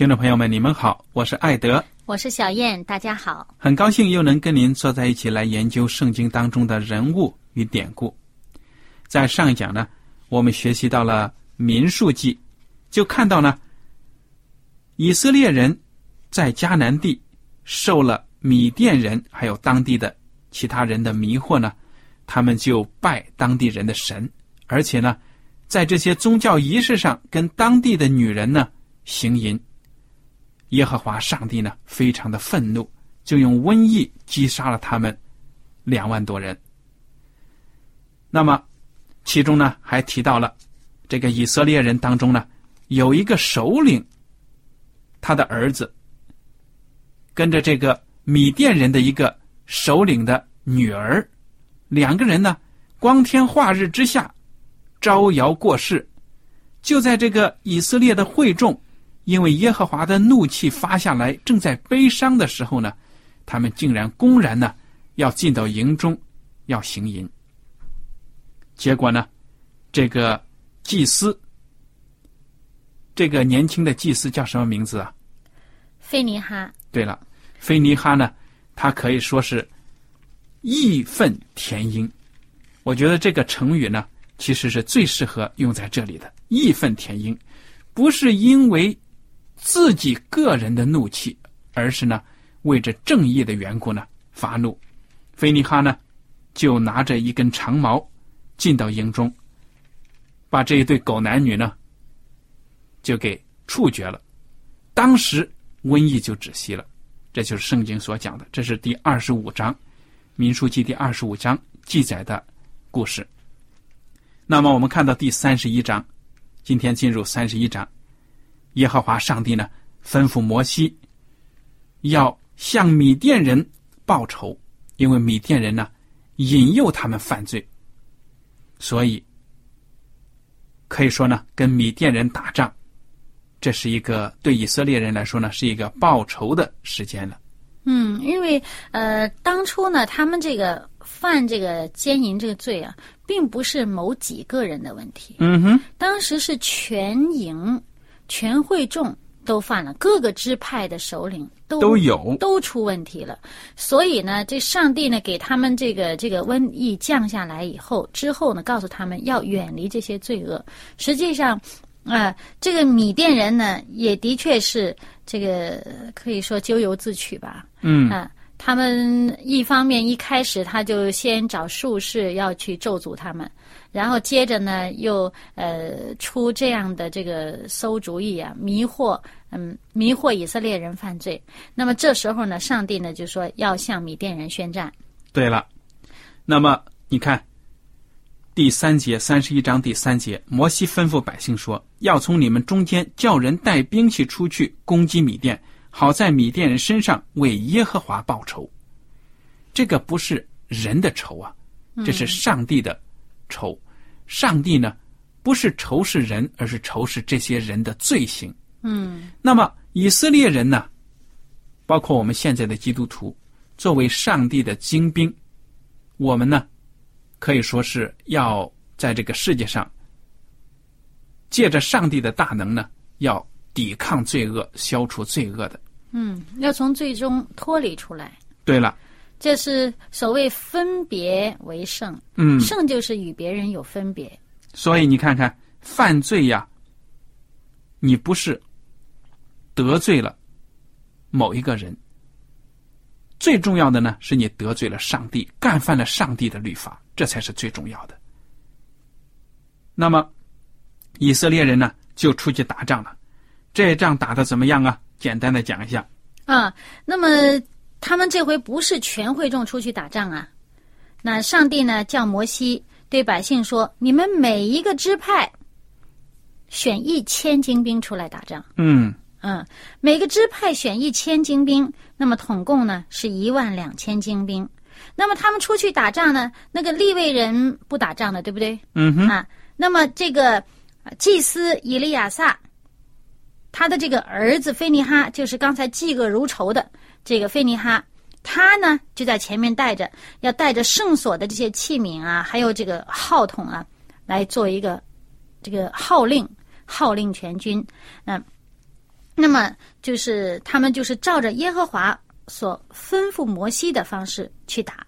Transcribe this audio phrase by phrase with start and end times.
[0.00, 3.46] 听众朋友们，你们好，我是艾德，我是小燕，大家好。
[3.58, 8.16] 很高兴又能跟您坐在一起来研究圣经当中的人物与典故。
[9.08, 9.86] 在上一讲呢，
[10.30, 12.40] 我们学习到了民数记，
[12.88, 13.58] 就看到呢，
[14.96, 15.78] 以色列人
[16.30, 17.20] 在迦南地
[17.64, 20.16] 受了米甸人还有当地的
[20.50, 21.74] 其他人的迷惑呢，
[22.26, 24.26] 他们就拜当地人的神，
[24.66, 25.14] 而且呢，
[25.66, 28.66] 在这些宗教仪式上跟当地的女人呢
[29.04, 29.60] 行淫。
[30.70, 32.88] 耶和华上帝呢，非常的愤怒，
[33.24, 35.16] 就用瘟疫击杀了他们
[35.84, 36.58] 两万多人。
[38.30, 38.62] 那么，
[39.24, 40.54] 其中呢还提到了
[41.08, 42.46] 这个以色列人当中呢，
[42.88, 44.04] 有一个首领，
[45.20, 45.92] 他的儿子
[47.34, 51.28] 跟着这个米甸人的一个首领的女儿，
[51.88, 52.56] 两个人呢，
[53.00, 54.32] 光天化日之下
[55.00, 56.08] 招摇过市，
[56.80, 58.80] 就在这个以色列的会众。
[59.30, 62.92] 因为耶和华的怒气发下来，正在悲伤的时候呢，
[63.46, 64.74] 他们竟然公然呢
[65.14, 66.20] 要进到营中，
[66.66, 67.30] 要行淫。
[68.74, 69.28] 结果呢，
[69.92, 70.42] 这个
[70.82, 71.38] 祭司，
[73.14, 75.14] 这个年轻的祭司叫什么名字啊？
[76.00, 76.68] 菲尼哈。
[76.90, 77.16] 对了，
[77.60, 78.34] 菲尼哈呢，
[78.74, 79.64] 他可以说是
[80.62, 82.10] 义愤填膺。
[82.82, 84.04] 我觉得这个成语呢，
[84.38, 86.32] 其实是最适合用在这里的。
[86.48, 87.38] 义愤填膺，
[87.94, 88.98] 不是因为。
[89.60, 91.36] 自己个人的怒气，
[91.74, 92.22] 而是呢，
[92.62, 94.76] 为着正义的缘故呢发怒。
[95.34, 95.96] 菲尼哈呢，
[96.54, 98.04] 就拿着一根长矛，
[98.56, 99.32] 进到营中，
[100.48, 101.72] 把这一对狗男女呢，
[103.02, 104.20] 就给处决了。
[104.94, 105.48] 当时
[105.84, 106.84] 瘟疫就止息了。
[107.32, 109.72] 这就是圣经所讲的，这是第二十五章
[110.34, 112.44] 《民书记》第二十五章记载的
[112.90, 113.24] 故事。
[114.46, 116.04] 那么我们看到第三十一章，
[116.64, 117.88] 今天进入三十一章。
[118.74, 119.68] 耶和华上帝呢，
[120.04, 120.96] 吩咐摩西
[122.02, 123.68] 要向米甸人
[124.06, 124.56] 报仇，
[124.96, 125.88] 因为米甸人呢
[126.36, 127.66] 引诱他们犯罪，
[128.78, 129.22] 所以
[130.88, 132.72] 可以说呢，跟米甸人打仗，
[133.60, 137.38] 这是一个对以色列人来说呢，是一个报仇的时间了。
[137.84, 142.94] 嗯，因为呃，当初呢，他们这个犯这个奸淫这个罪啊，
[143.26, 145.36] 并不是某几个人的问题。
[145.38, 147.82] 嗯哼，当时是全营。
[148.30, 149.14] 全会众
[149.44, 153.36] 都犯了，各个支派的首领都都有都出问题了，
[153.74, 160.64] 所以呢，这上帝呢给他们这个这个瘟疫降下来以后，之后呢告诉他们要远离这些罪恶。
[160.96, 161.60] 实际上，
[162.04, 164.94] 啊，这个米甸人呢也的确是
[165.26, 165.84] 这个
[166.14, 167.66] 可以说咎由自取吧。
[167.80, 168.30] 嗯啊，
[168.62, 173.50] 他们一方面一开始他就先找术士要去咒诅他们。
[173.90, 179.18] 然后接着呢，又呃出这样的这个馊主意啊，迷惑
[179.48, 181.42] 嗯迷惑以色列人犯罪。
[181.74, 184.92] 那么这时候呢，上帝呢就说要向米甸人宣战。
[185.32, 185.66] 对了，
[186.44, 186.78] 那么
[187.08, 187.42] 你看
[188.54, 195.58] 第三节三十一章第三节，摩西吩咐百姓说，要从你们中间叫人带兵器出去攻击米甸，
[195.90, 198.70] 好在米甸人身上为耶和华报仇。
[199.74, 201.54] 这个不是人的仇啊，
[202.04, 202.98] 这是上帝的。
[203.48, 203.78] 仇。
[204.26, 204.96] 上帝呢，
[205.42, 208.54] 不是仇视人，而是仇视这些人的罪行。
[208.82, 210.88] 嗯那么以色列人呢，
[211.84, 213.36] 包括我们现在的基督徒，
[213.76, 215.34] 作为上帝的精兵，
[216.16, 216.64] 我们呢，
[217.40, 219.90] 可以说是要在这个世界上，
[221.50, 222.88] 借着上帝的大能呢，
[223.18, 225.80] 要抵抗罪恶，消除罪恶的。
[226.12, 228.96] 嗯，要从最终脱离出来，对了，
[229.38, 232.20] 这是所谓分别为圣。
[232.34, 234.38] 嗯，圣就是与别人有分别。
[234.74, 236.68] 所以你看看犯罪呀，
[238.00, 238.60] 你不是
[239.74, 240.36] 得罪了
[241.30, 241.96] 某一个人，
[243.38, 248.18] 最重要的呢是你得罪了上帝，干犯了上帝的律法，这才是最重要的。
[249.94, 250.28] 那么
[251.18, 253.16] 以色列人呢就出去打仗了，
[253.72, 254.98] 这仗打得怎么样啊？
[255.18, 256.06] 简单的讲一下。
[256.46, 256.72] 啊，
[257.04, 257.28] 那么
[258.00, 260.48] 他们这回不是全会众出去打仗啊。
[261.22, 265.50] 那上帝呢叫摩西对百姓说：“你们每一个支派
[266.68, 268.64] 选一千精兵出来打仗。
[268.76, 269.64] 嗯嗯，
[270.00, 274.68] 每个支派选一千精兵，那么统共呢是一万两千精兵。
[275.14, 278.78] 那么他们出去打仗呢，那个立位人不打仗的，对不对？
[278.94, 279.46] 嗯哼，啊，
[279.76, 280.62] 那么这个
[281.04, 282.58] 呃祭司以利亚撒，
[283.72, 286.90] 他的这个儿子菲尼哈，就是刚才嫉恶如仇的
[287.24, 288.04] 这个菲尼哈，
[288.42, 293.84] 他呢就在前面带着，要带着圣所的这些器皿啊，还有这个号筒啊，
[294.26, 295.02] 来做一个
[295.62, 296.48] 这个号令，
[296.84, 297.86] 号令全军。
[298.24, 298.42] 嗯、
[299.34, 302.18] 那么就是他们就是照着耶和华
[302.48, 305.06] 所吩咐摩西的方式去打，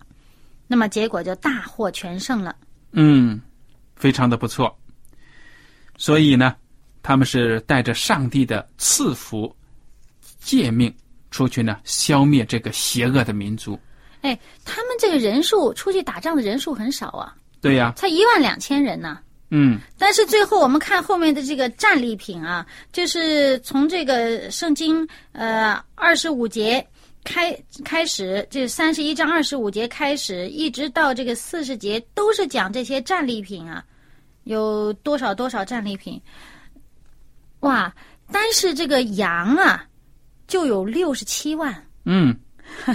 [0.69, 2.55] 那么结果就大获全胜了。
[2.93, 3.41] 嗯，
[3.97, 4.79] 非常的不错。
[5.97, 6.55] 所以呢，
[7.03, 9.55] 他们是带着上帝的赐福
[10.39, 10.95] 诫命
[11.31, 13.79] 出去呢，消灭这个邪恶的民族。
[14.21, 19.19] 哎，他们这个人数出去打仗的人数很少啊，对呀，才一万两千人呢。
[19.55, 26.87] 嗯但是最后我们看后面的这个战利品啊，就是从这个圣经呃二十五节
[27.25, 27.55] 开
[27.85, 33.85] 开始，这三十一章二十五节开始，一直到这个四十节，都是讲这些战利品啊，
[34.45, 36.21] 有多少多少战利品。
[37.62, 37.93] 哇，
[38.31, 39.85] 单是这个羊啊，
[40.47, 41.75] 就有六十七万，
[42.05, 42.37] 嗯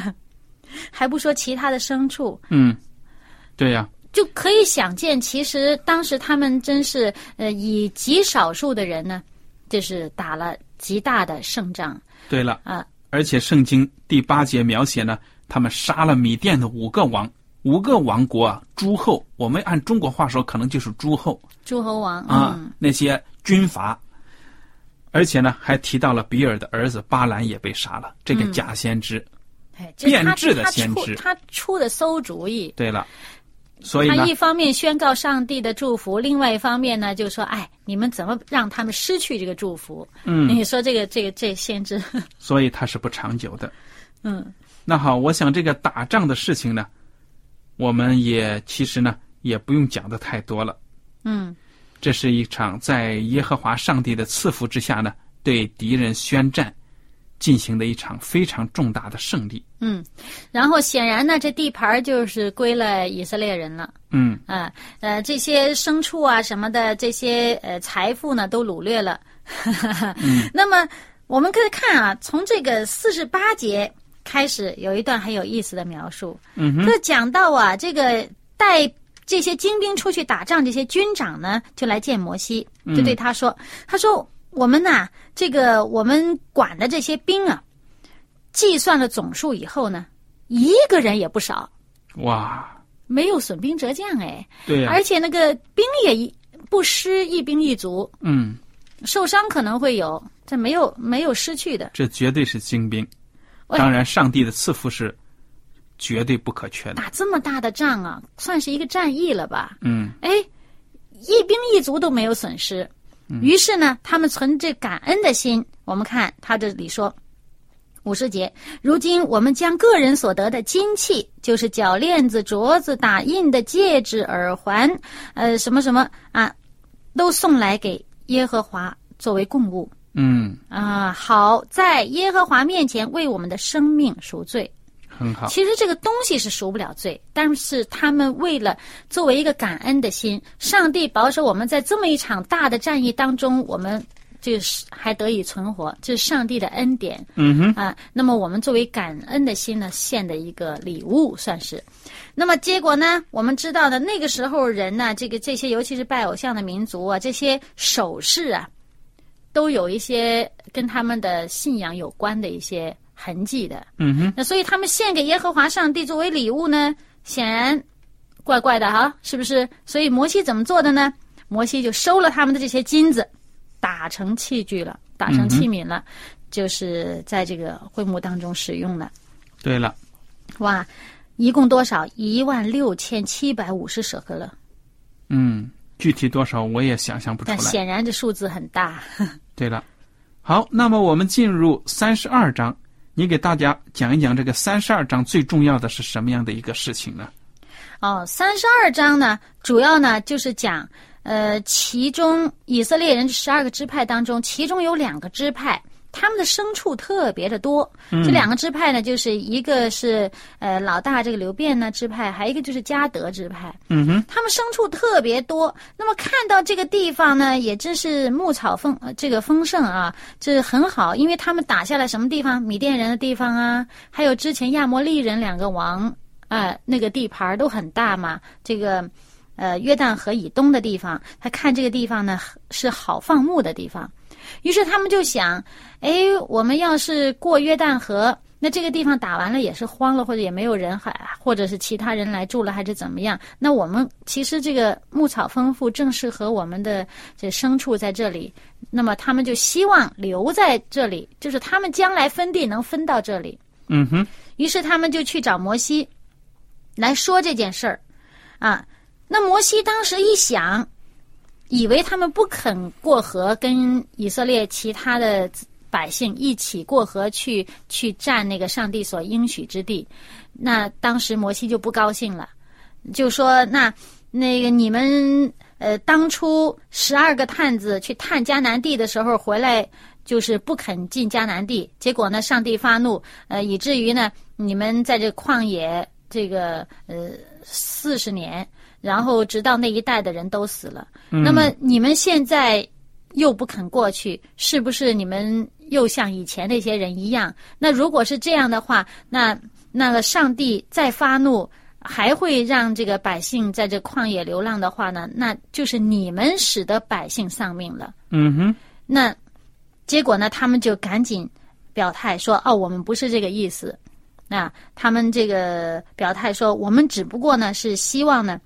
[0.91, 2.39] 还不说其他的牲畜。
[2.49, 2.75] 嗯，
[3.55, 9.23] 对呀，就可以想见，其实当时他们真是呃以极少数的人呢，
[9.69, 11.99] 就是打了极大的胜仗
[12.29, 12.59] 对了。
[12.63, 12.85] 啊。
[13.09, 15.17] 而且圣经第八节描写呢，
[15.47, 17.27] 他们杀了米甸的五个王，
[17.61, 19.25] 五个王国啊，诸侯。
[19.37, 23.97] 我们按中国话说，可能就是诸侯诸侯王啊，嗯那些军阀。
[25.11, 29.25] 而且呢，还提到了比尔的儿子巴兰也被杀了，这个嗯假先知。
[29.77, 32.73] 哎，变质的先知他出的馊主意。
[32.75, 33.05] 对了，
[33.79, 42.01] 所以他，一方面宣告上帝的祝福，另外一方面呢，就说：“哎，你们怎么让他们失去这个祝福？”嗯，你说这个这个这先知，
[42.39, 43.71] 所以他是不长久的。
[44.23, 44.43] 嗯
[44.83, 46.87] 那好，我想这个打仗的事情呢，
[47.75, 50.75] 我们也其实呢也不用讲的太多了。
[51.23, 51.55] 嗯
[51.99, 55.13] 这是一场在耶和华上帝的赐福之下呢，
[55.43, 56.73] 对敌人宣战
[57.39, 59.63] 进行的一场非常重大的胜利。
[59.79, 60.03] 嗯。
[60.51, 63.93] 然后显然呢，这地盘儿就是归了以色列人了。
[64.11, 69.19] 嗯啊，呃，这些牲畜啊什么的，这些呃财富呢都掳掠了。
[70.53, 70.87] 那么
[71.27, 73.91] 我们可以看啊，从这个四十八节
[74.23, 76.39] 开始，有一段很有意思的描述。
[76.55, 78.91] 嗯哼，这讲到啊，这个带
[79.27, 83.55] 这些精兵出去打仗，这些军长呢，就来见摩西，就对他说
[83.85, 87.61] ：“他说我们呐、这个我们管的这些兵啊，
[88.53, 90.05] 计算了总数以后呢，
[90.47, 91.69] 一个人也不少，
[92.15, 92.67] 哇，
[93.05, 96.33] 没有损兵折将哎。”对呀、而且那个兵也一
[96.69, 98.55] 不失一兵一卒，嗯，
[99.03, 101.91] 受伤可能会有，这没有没有失去的。
[101.93, 103.05] 这绝对是精兵。
[103.67, 105.13] 当然，上帝的赐福是
[105.97, 106.95] 绝对不可缺的。
[106.95, 109.77] 打这么大的仗啊，算是一个战役了吧？
[109.81, 110.29] 嗯哎，
[111.11, 112.87] 一兵一卒都没有损失。
[113.41, 115.65] 于是呢，他们存着感恩的心。
[115.83, 117.13] 我们看他这里说，
[118.03, 124.89] 五十节，如今我们将个人所得的金器，就是脚链子、镯子、打印的戒指、耳环，
[125.33, 126.53] 呃，什么什么啊，
[127.17, 129.91] 都送来给耶和华作为供物。
[130.13, 134.71] 嗯，啊，好，在耶和华面前为我们的生命赎罪。
[135.17, 135.47] 很好。
[135.47, 138.77] 其实这个东西是赎不了罪，但是他们为了
[139.09, 144.01] 作为一个感恩的心，上帝保守我们在这么一场大的战役当中，我们
[144.39, 147.25] 就是还得以存活，这是上帝的恩典。
[147.35, 151.83] 嗯哼，啊，那么我们作为感恩的心呢，献的一个礼物算是。
[152.35, 158.69] 那么结果呢，我们知道的那个时候人呢，这个这些尤其是拜偶像的民族啊，这些首饰啊，
[159.51, 163.85] 都有一些跟他们的信仰有关的一些痕迹的。
[163.97, 167.81] 嗯哼，那所以他们献给耶和华上帝作为礼物呢，显然
[168.43, 169.67] 怪怪的哈，是不是？
[169.85, 171.11] 所以摩西怎么做的呢？
[171.47, 173.27] 摩西就收了他们的这些金子，
[173.79, 176.03] 打成器具了，打成器皿了，
[176.51, 179.09] 就是在这个会幕当中使用的。
[179.63, 179.95] 对了，
[180.59, 180.85] 哇，
[181.37, 182.05] 一共多少？
[182.15, 184.49] 一万六千七百五十舍克勒。
[185.29, 185.69] 嗯，
[185.99, 187.57] 具体多少我也想象不出来。
[187.57, 189.01] 但显然这数字很大。
[189.55, 189.83] 对了，
[190.41, 192.75] 好，那么我们进入三十二章，
[193.19, 197.27] 你给大家讲一讲这个三十二章最重要的是什么样的一个事情呢？
[197.99, 200.87] 哦，三十二章呢，主要呢就是讲，
[201.23, 207.89] 呃，其中以色列人十二个支派当中，其中有两个支派，他们的牲畜特别的多。
[208.09, 213.73] 这两个支派呢，就是一个是呃老大这个刘辩呢支派，还有一个就是迦德支派。
[213.89, 215.73] 嗯哼，他们牲畜特别多。
[215.97, 222.61] 那么看到这个地方呢，也真是牧草丰呃这个丰盛啊，这很好，因为他们打下来什么地方？
[222.61, 226.13] 米甸人的地方啊，还有之前亚摩利人两个王。
[226.49, 228.39] 啊，那个地盘都很大嘛。
[228.63, 229.03] 这个，
[229.57, 232.39] 呃，约旦河以东的地方，他看这个地方呢
[232.71, 234.09] 是好放牧的地方，
[234.61, 235.63] 于是他们就想，
[236.01, 243.39] 哎，我们要是过约旦河，那这个地方打完了也是荒了，或者也没有人，还或者是其他人来住了，还是怎么样？
[243.59, 248.53] 那我们其实这个牧草丰富，正适合我们的这牲畜在这里。
[248.89, 253.57] 那么他们就希望留在这里，就是他们将来分地能分到这里。
[253.89, 254.25] 嗯哼。
[254.57, 256.07] 于是他们就去找摩西。
[256.95, 257.99] 来说这件事儿，
[258.57, 258.83] 啊，
[259.27, 260.87] 那摩西当时一想，
[261.69, 265.49] 以为他们不肯过河，跟以色列其他的
[265.89, 270.07] 百姓一起过河去去占那个上帝所应许之地，
[270.53, 272.49] 那当时摩西就不高兴了，
[273.13, 273.93] 就说：“那
[274.31, 279.87] 那个你们呃，当初十二个探子去探迦南地的时候回来，
[280.25, 287.29] 就是不肯进迦南地，结果呢，上帝发怒，呃，以至于呢，你们在这旷野。”这个呃
[287.63, 288.67] 四十年，
[289.07, 291.07] 然后直到那一代的人都死了。
[291.29, 292.85] 那么你们现在
[293.35, 297.53] 又不肯过去，是不是你们又像以前那些人一样？
[297.79, 299.57] 那如果是这样的话，那
[299.93, 301.69] 那个上帝再发怒，
[302.01, 305.29] 还会让这个百姓在这旷野流浪的话呢？
[305.33, 308.13] 那就是你们使得百姓丧命了。
[308.31, 308.75] 嗯哼。
[309.05, 309.33] 那
[310.05, 310.49] 结果呢？
[310.49, 311.49] 他们就赶紧
[311.93, 313.97] 表态说：“哦，我们不是这个意思。”
[314.49, 318.57] 那他们这个表态说，我们只不过呢是希望呢，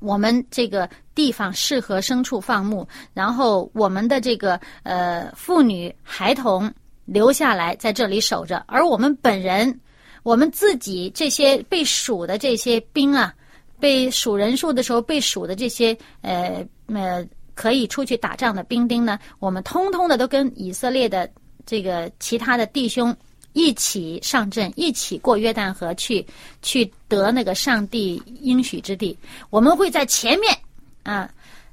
[0.00, 6.72] 我们这个地方适合牲畜放牧，然后我们的这个呃妇女孩童
[7.04, 9.80] 留下来在这里守着，而我们本人，
[10.22, 13.34] 我们自己这些被数的这些兵啊，
[13.78, 21.30] 被数人数的时候被数的这些呃呃可以出去打仗的兵丁呢，我们通通的都跟以色列的
[21.66, 23.14] 这个其他的弟兄。
[23.52, 26.24] 一起上阵，一起过约旦河去，
[26.62, 29.16] 去得那个上帝应许之地。
[29.50, 30.56] 我们会在前面，
[31.02, 31.28] 啊，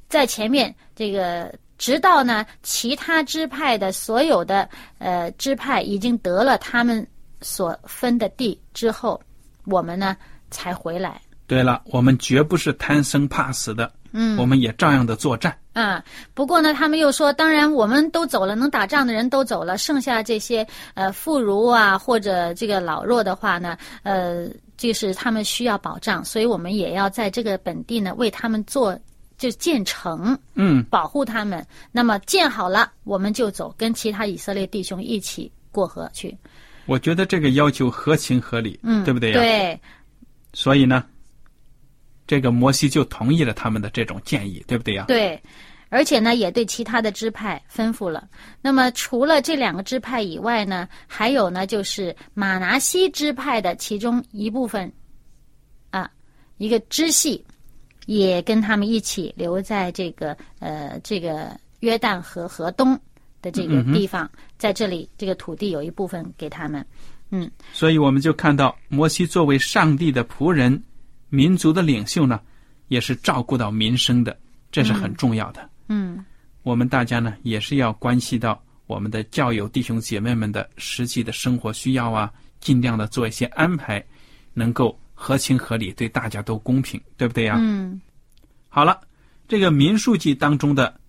[0.10, 4.68] 在前面这个，直到呢其他支派的所有的
[4.98, 7.06] 呃支派已经得了他们
[7.42, 9.22] 所分的地之后，
[9.66, 10.18] 我们呢
[10.50, 11.22] 才回来。
[11.48, 13.92] 对了，我们绝不是贪生怕死的。
[14.12, 15.56] 嗯，我们也照样的作战。
[15.74, 28.98] 啊，不过呢，他们又说，当然我们都走了，能打仗的人都走了，剩下这些呃妇孺啊，或者这个老弱的话呢，呃，就是他们需要保障，所以我们也要在这个本地呢为他们做
[29.38, 31.64] 就建城，嗯，保护他们。
[31.92, 36.36] 那么建好了，我们就走，跟其他以色列弟兄一起过河去。
[36.88, 39.40] 我觉得这个要求合情合理，嗯，对不对呀？
[39.40, 39.80] 对。
[40.54, 41.04] 所以呢。
[42.28, 45.06] 这个摩西就同意了他们的这种建议，对不对呀？
[45.08, 45.42] 对，
[45.88, 48.28] 而且呢，也对其他的支派吩咐了。
[48.62, 54.92] 那么，除了这两个支派以外呢，还有呢，就是马拿西支派的其中一部分，
[55.90, 56.12] 啊，
[56.58, 57.42] 一个支系，
[58.08, 63.00] 也跟他们一起留在这个呃这个约旦河河东
[63.42, 66.86] 的这个地方，在这里这个土地有一部分给他们，
[67.30, 67.50] 嗯。
[67.72, 70.84] 所以我们就看到摩西作为上帝的仆人。
[71.30, 72.40] 民族的领袖呢，
[72.88, 74.38] 也是照顾到民生的，
[74.72, 75.70] 这是很重要的。
[75.90, 76.24] 嗯，
[76.64, 84.04] 我们大家呢，也是要关系到我们的教友弟兄姐妹们的实际的生活需要啊，尽量的做一些安排，
[84.54, 87.58] 能够合情合理，对大家都公平，对不对呀？
[87.60, 88.00] 嗯。
[88.70, 89.00] 好了，
[89.48, 91.00] 这个民数记当中的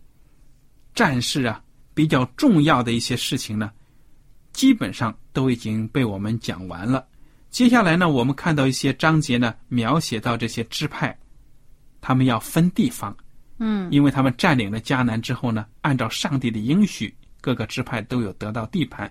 [0.95, 1.63] 战事啊，
[1.95, 3.71] 比较重要的一些事情呢，
[4.53, 7.07] 基本上都已经被我们讲完了。
[7.59, 11.19] 接下来呢，我们看到一些章节呢，描写到这些支派，
[12.01, 13.13] 他们要分地方，
[13.59, 19.11] 嗯因为他们占领了迦南之后呢，按照上帝的应许，各个支派都有得到地盘。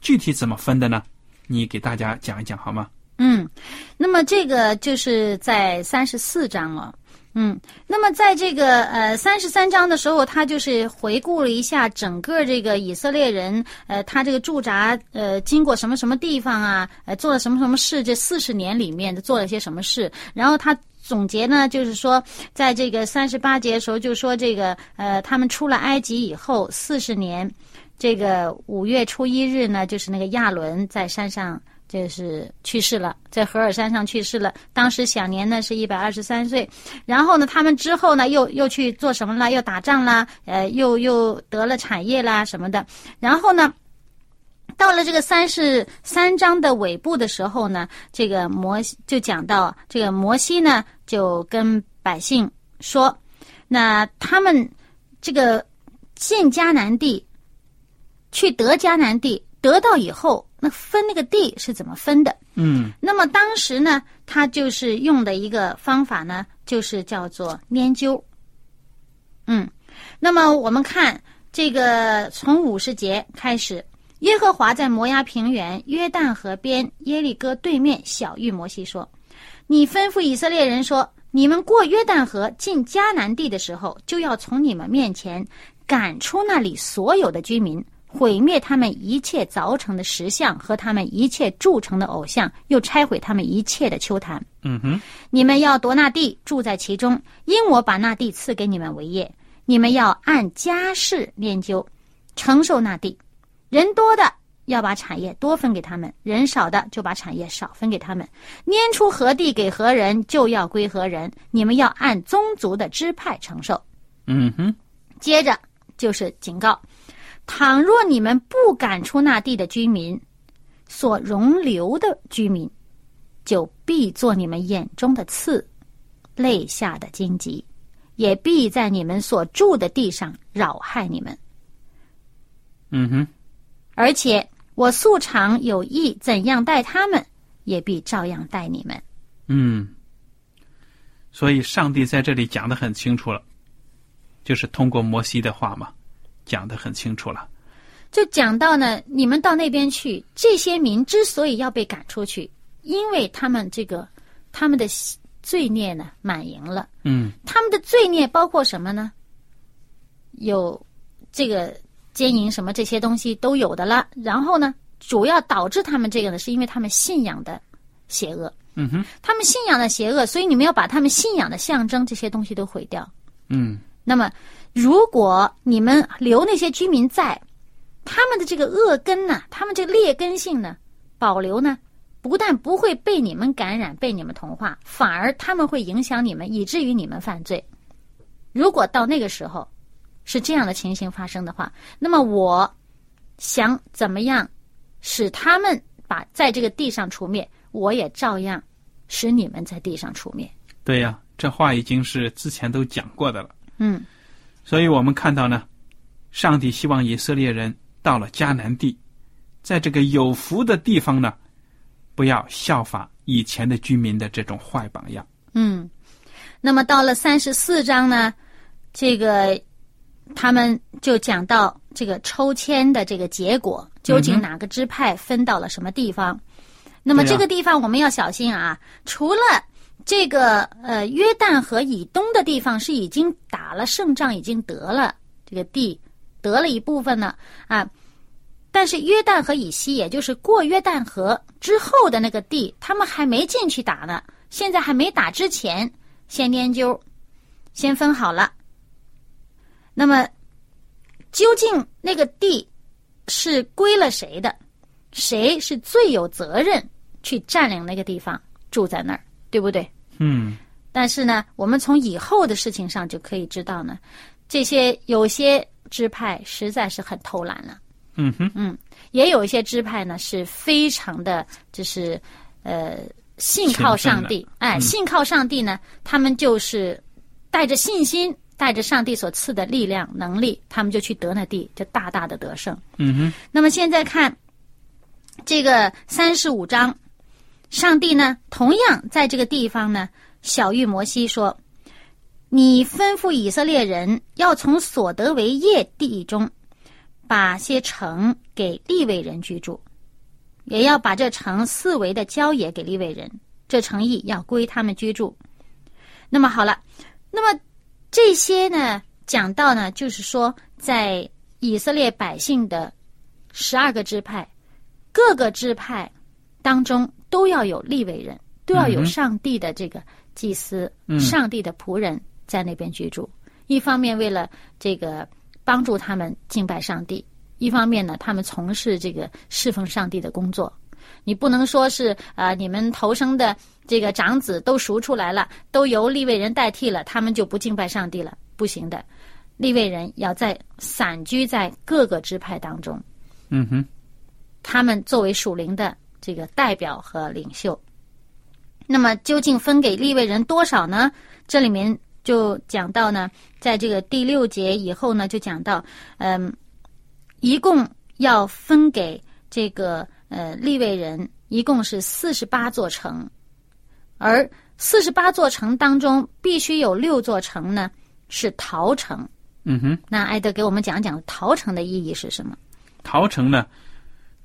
[0.00, 1.02] 具体怎么分的呢？
[1.48, 2.88] 你给大家讲一讲好吗？
[3.18, 3.50] 嗯，
[3.96, 6.94] 那么这个就是在三十四章了。
[7.34, 20.76] 嗯，那么在这个呃三十三章的时候，他就是回顾了一下整个这个以色列人，呃，他这个驻扎呃经过什么什么地方啊，呃，做了什么什么事，这四十年里面的做了些什么事，然后他。
[21.02, 22.22] 总结呢，就是说，
[22.54, 27.50] 在这个三十八节的时候，就说这个呃，他们出了埃及以后四十年，
[27.98, 31.60] 这个五月初一日呢，就是那个亚伦在山上
[31.90, 36.70] 就是去世了，在何尔山上去世了，当时享年呢是一百二十三岁。
[37.04, 39.50] 然后呢，他们之后呢又又去做什么了？
[39.50, 42.86] 又打仗啦，呃，又又得了产业啦什么的。
[43.18, 43.74] 然后呢，
[44.76, 53.18] 到了这个三十三章的尾部的时候呢，这个摩西就讲到这个摩西呢就跟百姓说，
[53.66, 54.70] 那他们
[55.20, 55.66] 这个
[56.14, 57.26] 进迦南地，
[58.30, 62.36] 去得迦南地，得到以后，那分那个地是怎么分的？
[62.54, 68.22] 嗯那么当时呢，他就是用的一个方法呢，就是叫做研究。
[69.46, 69.66] 嗯，
[70.18, 71.20] 那么我们看
[71.52, 73.84] 这个从五十节开始，
[74.20, 79.08] 耶和华在摩崖平原约旦河边耶利哥对面小玉摩西说
[79.66, 85.44] ：“你吩咐以色列人说，你们过约旦河进迦南地的时候，就要从你们面前
[85.86, 94.44] 赶出那里所有的居民。”毁灭他们一切凿成的石像和他们一切铸成的偶像，又拆毁他们一切的丘坛。
[94.62, 95.00] 嗯哼，
[95.30, 99.32] 你们要夺那地，住在其中，因我把那地赐给你们为业。
[99.64, 101.86] 你们要按家世研究，
[102.34, 103.16] 承受那地。
[103.68, 104.24] 人多的
[104.64, 108.28] 要把产业多分给他们，人少的就把产业少分给他们。
[108.66, 111.30] 拈出何地给何人，就要归何人。
[111.52, 113.80] 你们要按宗族的支派承受。
[114.26, 114.74] 嗯哼，
[115.20, 115.56] 接着
[115.96, 116.80] 就是警告：
[117.46, 120.20] 倘若你们不赶出那地的居民，
[120.88, 122.70] 所容留的居民，
[123.44, 125.66] 就必做你们眼中的刺，
[126.36, 127.64] 肋下的荆棘，
[128.16, 131.36] 也必在你们所住的地上扰害你们。
[132.90, 133.26] 嗯哼，
[133.94, 137.24] 而且我素常有意怎样待他们，
[137.64, 139.02] 也必照样待你们。
[139.46, 139.94] 嗯。
[141.32, 143.40] 所以，上帝在这里讲的很清楚了，
[144.42, 145.92] 就是通过摩西的话嘛，
[146.50, 147.48] 讲得很清楚了。
[148.10, 152.50] 就讲到呢，你们到那边去，这些民之所以要被赶出去，
[152.82, 154.06] 因为他们这个
[154.50, 154.84] 他们的
[155.44, 156.88] 罪孽呢满盈了。
[157.04, 159.12] 嗯他们的罪孽包括什么呢？
[160.32, 160.84] 有
[161.30, 161.72] 这个
[162.12, 164.08] 奸淫什么这些东西都有的了。
[164.16, 167.62] 然后呢，主要导致他们这个呢，是因为他们信仰的
[168.08, 168.52] 邪恶。
[168.74, 173.08] 嗯哼，他们信仰的邪恶，所以你们要把他们信仰的象征这些东西都毁掉。
[173.48, 174.32] 嗯那么，
[174.74, 177.40] 如果你们留那些居民在，
[178.04, 180.76] 他们的这个恶根呢，他们这个劣根性呢，
[181.18, 181.78] 保留呢，
[182.20, 187.62] 不但不会被你们感染、被你们同化，反而他们会影响你们，以至于你们犯罪。
[188.52, 189.66] 如果到那个时候
[190.24, 192.72] 是这样的情形发生的话，那么我
[193.38, 194.48] 想怎么样
[195.00, 198.62] 使他们把在这个地上除灭，我也照样
[199.08, 200.50] 使你们在地上除灭。
[200.84, 203.50] 对呀、这话已经是之前都讲过的了。
[203.78, 204.02] 嗯
[204.62, 205.64] 所以我们看到呢，
[206.30, 208.96] 上帝希望以色列人到了迦南地，
[209.62, 211.32] 在这个有福的地方呢，
[212.14, 215.26] 不要效法以前的居民的这种坏榜样。
[215.54, 215.88] 嗯，
[216.60, 218.32] 那么到了三十四章呢，
[218.92, 219.60] 这个
[220.34, 226.38] 他们就讲到这个抽签的这个结果，究竟哪个支派分到了什么地方？
[227.02, 228.78] 那么这个地方我们要小心啊！
[229.06, 229.40] 除了
[230.10, 235.14] 这个呃约旦河以东的地方是已经打了胜仗，已经得了
[235.46, 236.00] 这个地，
[236.40, 237.88] 得了一部分了啊。
[238.72, 244.20] 但是约旦河以西，也就是过约旦河之后的那个地，他们还没进去打呢。
[244.50, 245.88] 现在还没打之前，
[246.26, 247.00] 先研究，
[247.72, 248.52] 先分好了。
[249.94, 250.28] 那么，
[251.30, 252.68] 究竟那个地
[253.28, 254.52] 是归了谁的？
[255.12, 256.84] 谁是最有责任
[257.22, 258.42] 去占领那个地方，
[258.72, 259.88] 住在那儿，对不对？
[260.20, 260.56] 嗯。
[260.92, 263.98] 但是呢，我们从以后的事情上就可以知道呢，
[264.48, 267.78] 这些有些支派实在是很偷懒了，
[268.16, 268.76] 嗯哼，嗯
[269.12, 272.20] 也有一些支派呢是非常的，就是
[272.64, 272.98] 呃
[273.38, 277.00] 信靠上帝，哎，信靠上帝呢，他们就是
[277.52, 282.76] 带着信心带着上帝所赐的力量、能力，他们就去得那地，就大大的得胜。
[282.98, 284.36] 嗯哼，那么现在看
[285.44, 286.92] 这个三十五章，
[287.70, 290.08] 上帝呢，同样在这个地方呢，
[290.42, 291.56] 小谕摩西说
[292.50, 296.50] ：“你吩咐以色列人要从所得为业地中，
[297.28, 299.80] 把些城给利未人居住，
[300.64, 303.30] 也要把这城四围的郊野给利未人，
[303.68, 305.36] 这城邑要归他们居住。”
[306.28, 306.80] 那么好了，
[307.30, 307.60] 那么
[308.10, 311.28] 这些呢，讲到呢，就是说在
[311.60, 312.92] 以色列百姓的
[313.52, 314.48] 十二个支派。
[315.12, 316.10] 各个支派
[316.62, 320.02] 当中都要有立位人，都要有上帝的这个
[320.34, 323.28] 祭司、上帝的仆人在那边居住。
[323.68, 325.26] 一方面为了这个
[325.64, 327.24] 帮助他们敬拜上帝，
[327.58, 330.70] 一方面呢，他们从事这个侍奉上帝的工作。
[331.24, 339.04] 你不能说是啊，你们头生的这个长子都赎出来了，都由立位人代替了，他们就不敬拜上帝了，不行的。
[339.56, 343.00] 立位人要在散居在各个支派当中。
[343.48, 343.84] 嗯哼。
[344.62, 347.80] 他们作为属灵的这个代表和领袖，
[348.86, 351.10] 那么究竟分给立位人多少呢？
[351.46, 355.84] 这里面就讲到呢，在这个第六节以后呢，就讲到，
[356.18, 356.52] 嗯，
[357.40, 363.28] 一共要分给这个呃立位人，一共是四十八座城，
[364.18, 367.90] 而四十八座城当中，必须有六座城呢
[368.28, 369.28] 是陶城。
[369.64, 372.56] 嗯哼，那艾德给我们讲讲陶城的意义是什么？
[373.02, 373.66] 陶城呢？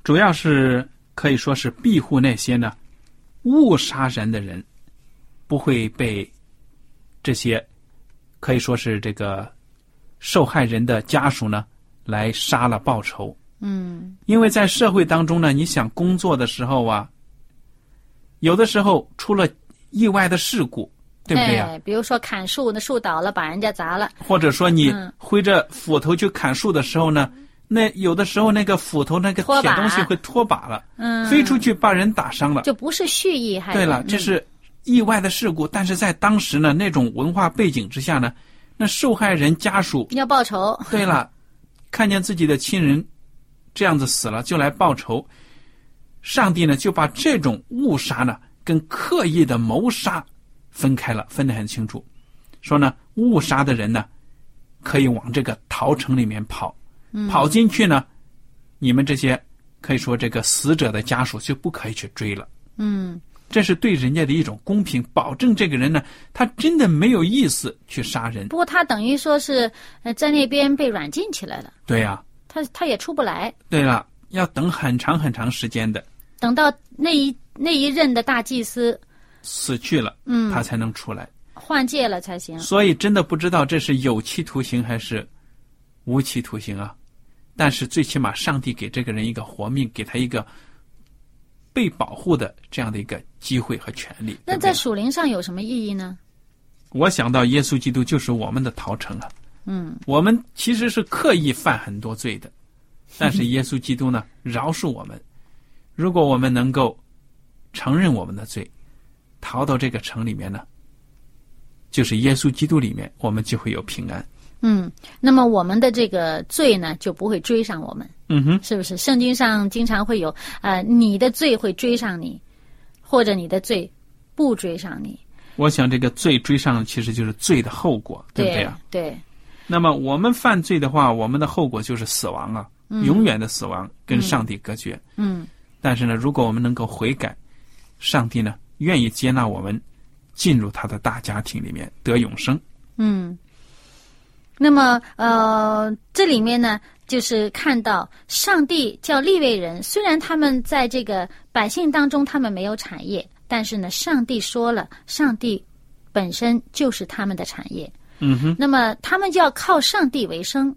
[0.03, 2.71] 主要是可以说是庇护那些呢
[3.43, 4.63] 误杀人的人，
[5.47, 6.29] 不会被
[7.23, 7.65] 这些
[8.39, 9.49] 可以说是这个
[10.19, 11.65] 受害人的家属呢
[12.03, 13.35] 来杀了报仇。
[13.59, 17.09] 嗯，因为在社会当中呢，你想工作的时候啊，
[18.41, 19.47] 有的时候出了
[19.91, 20.91] 意外的事故，
[21.25, 21.79] 对不对呀？
[21.85, 27.31] 比如说砍树，那树倒了，把人家砸了；或者说你挥着斧头去砍树的时候呢。
[27.67, 33.73] 那有的时候，那个斧头那个铁东西会脱把了，嗯飞出去把人打伤了，就不是蓄意害。
[33.73, 34.45] 对了，这是
[34.83, 38.31] 意外的事故，但是在当时呢，那种文化背景之下呢，
[38.77, 40.79] 那受害人家属要报仇。
[40.91, 41.29] 对了，
[41.89, 43.03] 看见自己的亲人
[43.73, 45.25] 这样子死了，就来报仇。
[46.21, 50.23] 上帝呢，就把这种误杀呢，跟刻意的谋杀
[50.69, 52.05] 分开了，分得很清楚。
[52.61, 54.05] 说呢，误杀的人呢，
[54.83, 56.75] 可以往这个逃城里面跑。
[57.29, 58.05] 跑进去呢，
[58.79, 59.41] 你们这些
[59.81, 62.47] 可以说这个死者的家属就不可以去追了。
[62.77, 68.47] 嗯，这是对人家的一种公平，保证这个人呢，他真的没有意思去杀人。
[68.49, 69.71] 不过他等于说是
[70.03, 71.71] 呃在那边被软禁起来了。
[71.85, 73.53] 对呀，他他也出不来。
[73.69, 76.03] 对了，要等很长很长时间的，
[76.39, 78.99] 等到那一那一任的大祭司
[79.41, 82.59] 死去了，嗯，他才能出来换届了才行。
[82.59, 85.25] 所以真的不知道这是有期徒刑还是
[86.03, 86.93] 无期徒刑啊。
[87.55, 90.45] 但是最起码，上帝给这个人一个活命，给他一个
[91.71, 94.37] 被保护的这样的一个机会和权利。
[94.45, 96.17] 那在属灵上有什么意义呢？
[96.91, 99.29] 我想到耶稣基督就是我们的逃城啊。
[99.65, 99.95] 嗯。
[100.05, 102.51] 我们其实是刻意犯很多罪的，
[103.17, 105.19] 但是耶稣基督呢， 饶恕我们。
[105.95, 106.97] 如果我们能够
[107.71, 108.69] 承认我们的罪，
[109.39, 110.65] 逃到这个城里面呢，
[111.89, 114.25] 就是耶稣基督里面，我们就会有平安。
[114.67, 118.09] 嗯，那么我们的这个罪呢，就不会追上我们。
[118.29, 118.97] 嗯哼，是不是？
[118.97, 122.41] 圣经上经常会有，呃，你的罪会追上你，
[122.99, 123.87] 或者你的罪
[124.33, 125.19] 不追上你。
[125.55, 128.79] 我想这个罪追上，其实就是罪的后果，对不对啊？
[128.89, 129.15] 对。
[129.67, 132.67] 那么我们犯罪的话，我们的后果就是死亡啊，
[133.03, 134.99] 永远的死亡，跟上帝隔绝。
[135.15, 135.45] 嗯。
[135.79, 137.37] 但是呢，如果我们能够悔改，
[137.99, 139.79] 上帝呢愿意接纳我们，
[140.33, 142.59] 进入他的大家庭里面得永生。
[142.97, 143.37] 嗯。
[144.57, 155.61] 那么，呃，这里面呢，就是看到上帝叫立位人，虽然他们在这个百姓当中，他们没有产业，但是呢，上帝说了，上帝
[156.13, 157.91] 本身就是他们的产业。
[158.19, 158.55] 嗯哼。
[158.57, 160.73] 那么，他们就要靠上帝为生，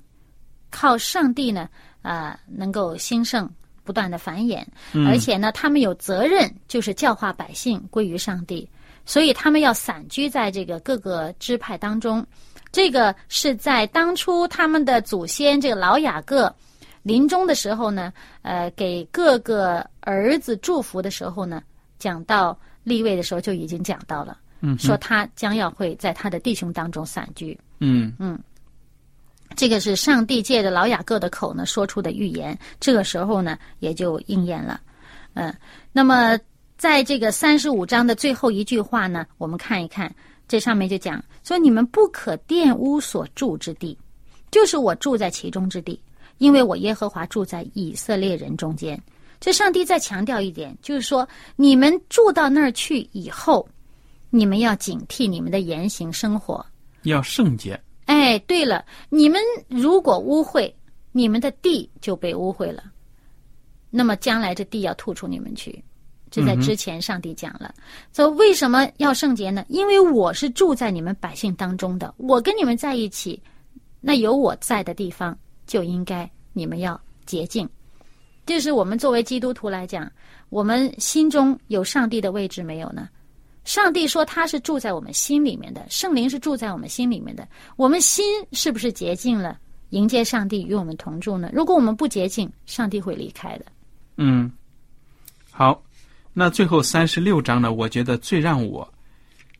[0.70, 1.68] 靠上帝呢，
[2.02, 3.48] 啊，能够兴盛，
[3.84, 4.64] 不断的繁衍，
[5.06, 8.68] 而且呢，他们有责任，就是教化百姓归于上帝，
[9.06, 12.26] 所以他们要散居在这个各个支派当中。
[12.70, 16.54] 这个是在当初他们的祖先这个老雅各
[17.02, 21.62] 临终的时候呢，呃，给各个儿子祝福的时候呢，
[21.98, 28.12] 讲到立位的时候就已经讲到了，嗯，说他将要会在他的弟兄当中散居，嗯。
[28.18, 28.38] 嗯，
[29.56, 34.78] 这个是上帝借着老雅各的口呢说出的预言，这个时候呢也就应验了，
[35.32, 35.54] 嗯，
[35.90, 36.38] 那么
[36.76, 40.14] 在这个三十五章的最后一句话呢，我们看一看。
[40.48, 43.96] 这上面就讲说，你们不可玷污所住之地，
[44.50, 46.02] 就是我住在其中之地，
[46.38, 49.00] 因为我耶和华住在以色列人中间。
[49.38, 53.68] 这上帝再强调一点，就是说，你们住到那儿去以后，
[54.30, 56.64] 你们要警惕你们的言行生活。
[57.02, 57.80] 要圣洁。
[58.06, 60.72] 哎，对了，你们如果污秽，
[61.12, 62.82] 你们的地就被污秽了，
[63.90, 65.84] 那么将来这地要吐出你们去。
[66.30, 67.74] 这在之前上帝讲了，
[68.12, 69.64] 说为什么要圣洁呢？
[69.68, 73.42] 因为我是住在你们百姓当中的，我跟你们在一起，
[74.00, 75.36] 那有我在的地方，
[75.66, 77.68] 就应该你们要洁净。
[78.46, 80.10] 这是我们作为基督徒来讲，
[80.48, 83.08] 我们心中有上帝的位置没有呢？
[83.64, 87.46] 上帝说他是住在我们心里面的，圣灵是住在我们心里面的。
[87.76, 89.58] 我们心是不是洁净了，
[89.90, 91.50] 迎接上帝与我们同住呢？
[91.52, 93.66] 如果我们不洁净，上帝会离开的。
[94.16, 94.50] 嗯，
[95.50, 95.82] 好。
[96.38, 97.72] 那最后三十六章呢？
[97.72, 98.88] 我觉得最让我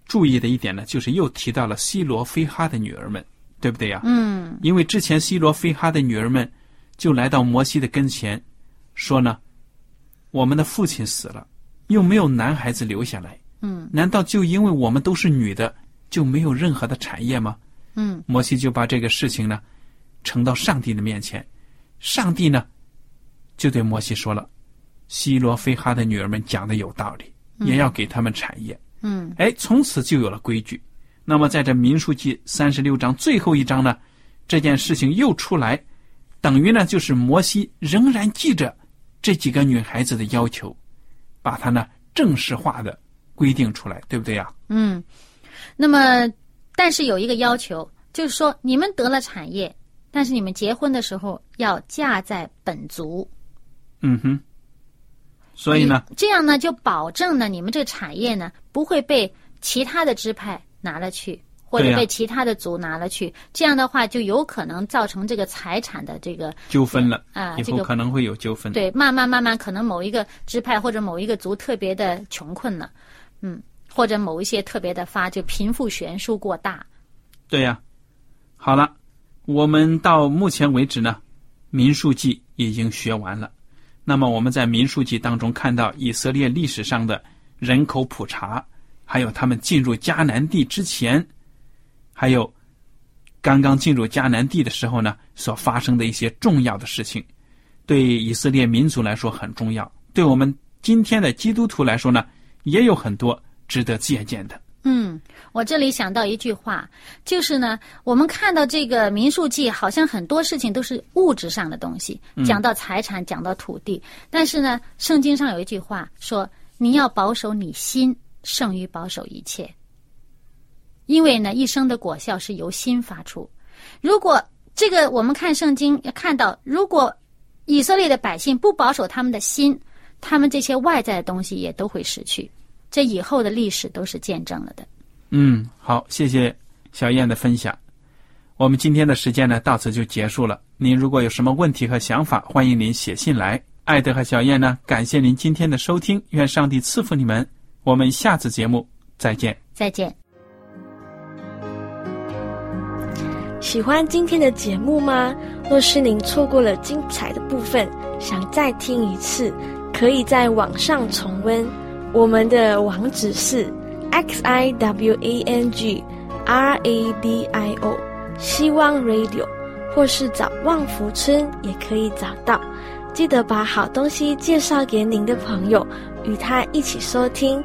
[0.07, 3.25] 注意的一点呢，就是又提到了西罗非哈的女儿们，
[3.61, 4.01] 对不对呀？
[4.05, 4.57] 嗯。
[4.63, 6.49] 因为之前西罗非哈的女儿们
[6.97, 8.41] 就来到摩西的跟前，
[8.95, 9.39] 说呢
[10.31, 11.45] ：“我们的父亲死了，
[11.89, 13.37] 又没有男孩子留下来。
[13.61, 13.91] 嗯。
[13.93, 15.75] 难道就因为我们都是女的，
[16.11, 17.57] 就没有任何的产业吗？”
[17.97, 18.23] 嗯。
[18.25, 19.61] 摩西就把这个事情呢
[20.23, 21.45] 呈到上帝的面前，
[21.99, 22.65] 上帝呢
[23.57, 24.49] 就对摩西说了。
[25.09, 27.33] 西罗非哈的女儿们讲的有道理，
[27.67, 28.79] 也要给他们产业。
[29.01, 30.81] 嗯，哎，从此就有了规矩。
[31.25, 33.97] 那么，在这民数记三十六章最后一章呢，
[34.47, 35.83] 这件事情又出来，
[36.41, 38.75] 等于呢就是摩西仍然记着
[39.21, 40.75] 这几个女孩子的要求，
[41.43, 42.99] 把它呢正式化的
[43.35, 44.51] 规定出来，对不对呀？
[44.69, 45.03] 嗯，
[45.77, 46.27] 那么
[46.75, 49.75] 但是有一个要求，就是说你们得了产业，
[50.11, 53.29] 但是你们结婚的时候要嫁在本族。
[54.01, 54.41] 嗯哼。
[55.61, 63.35] 所以呢，这样呢就保证呢，你们这个产业呢不会被其他的支派拿了去，或者被其他的族拿了去。
[63.53, 68.73] 这样的话，就有可能造成这个财产的这个纠纷了啊，以后可能会有纠纷。
[68.73, 72.89] 对，慢慢慢慢，可能某一个支派或者某一个族特别的穷困了，
[73.41, 73.61] 嗯，
[73.93, 76.87] 或者某一些特别的发，就贫富悬殊过大。
[77.49, 77.81] 对呀，
[78.57, 78.95] 好了，
[79.45, 81.17] 我们到目前为止呢，
[81.71, 83.51] 民数记已经学完了。
[84.09, 87.23] 那么我们在民数记当中看到以色列历史上的
[87.59, 88.65] 人口普查，
[89.05, 91.23] 还有他们进入迦南地之前，
[92.15, 92.51] 还有
[93.43, 97.23] 刚刚进入迦南地的时候呢，所发生的一些重要的事情，
[97.85, 102.25] 对以色列民族来说很重要，对我们今天的基督徒来说呢，
[102.63, 104.59] 也有很多值得借鉴的。
[104.91, 105.21] 嗯，
[105.53, 106.89] 我这里想到一句话，
[107.23, 114.03] 就是呢，我们看到这个民数记，好像很多事情都是物质上的东西，讲到财产，讲到土地。
[114.31, 116.49] 但是呢，圣经上有一句话说
[116.79, 119.69] ：“你要保守你心，胜于保守一切。”
[121.05, 123.49] 因为呢，一生的果效是由心发出。
[124.01, 124.43] 如果
[124.75, 127.15] 这个我们看圣经，看到，如果
[127.67, 129.79] 以色列的百姓不保守他们的心，
[130.19, 132.51] 他们这些外在的东西也都会失去。
[132.91, 134.87] 这以后的历史都是见证了的。
[135.31, 136.55] 嗯，好，谢谢
[136.93, 137.77] 小燕的分享。
[138.57, 140.61] 我们今天的时间呢，到此就结束了。
[140.77, 143.63] 您如果有什么问题和想法，欢迎您写信来。
[143.85, 147.47] 艾德和小燕呢，感谢您今天的收听，愿上帝赐福你们。
[147.85, 149.57] 我们下次节目再见。
[149.73, 150.15] 再见。
[153.61, 155.35] 喜欢今天的节目吗？
[155.69, 159.53] 若是您错过了精彩的部分，想再听一次，
[159.93, 161.67] 可以在网上重温。
[162.13, 163.73] 我们的网址是
[164.11, 166.03] x i w a n g
[166.47, 167.97] r a d i o，
[168.39, 169.45] 希望 Radio，
[169.95, 172.61] 或是找旺福村也可以找到。
[173.13, 175.87] 记得把好东西介绍给您的朋友，
[176.25, 177.63] 与他一起收听。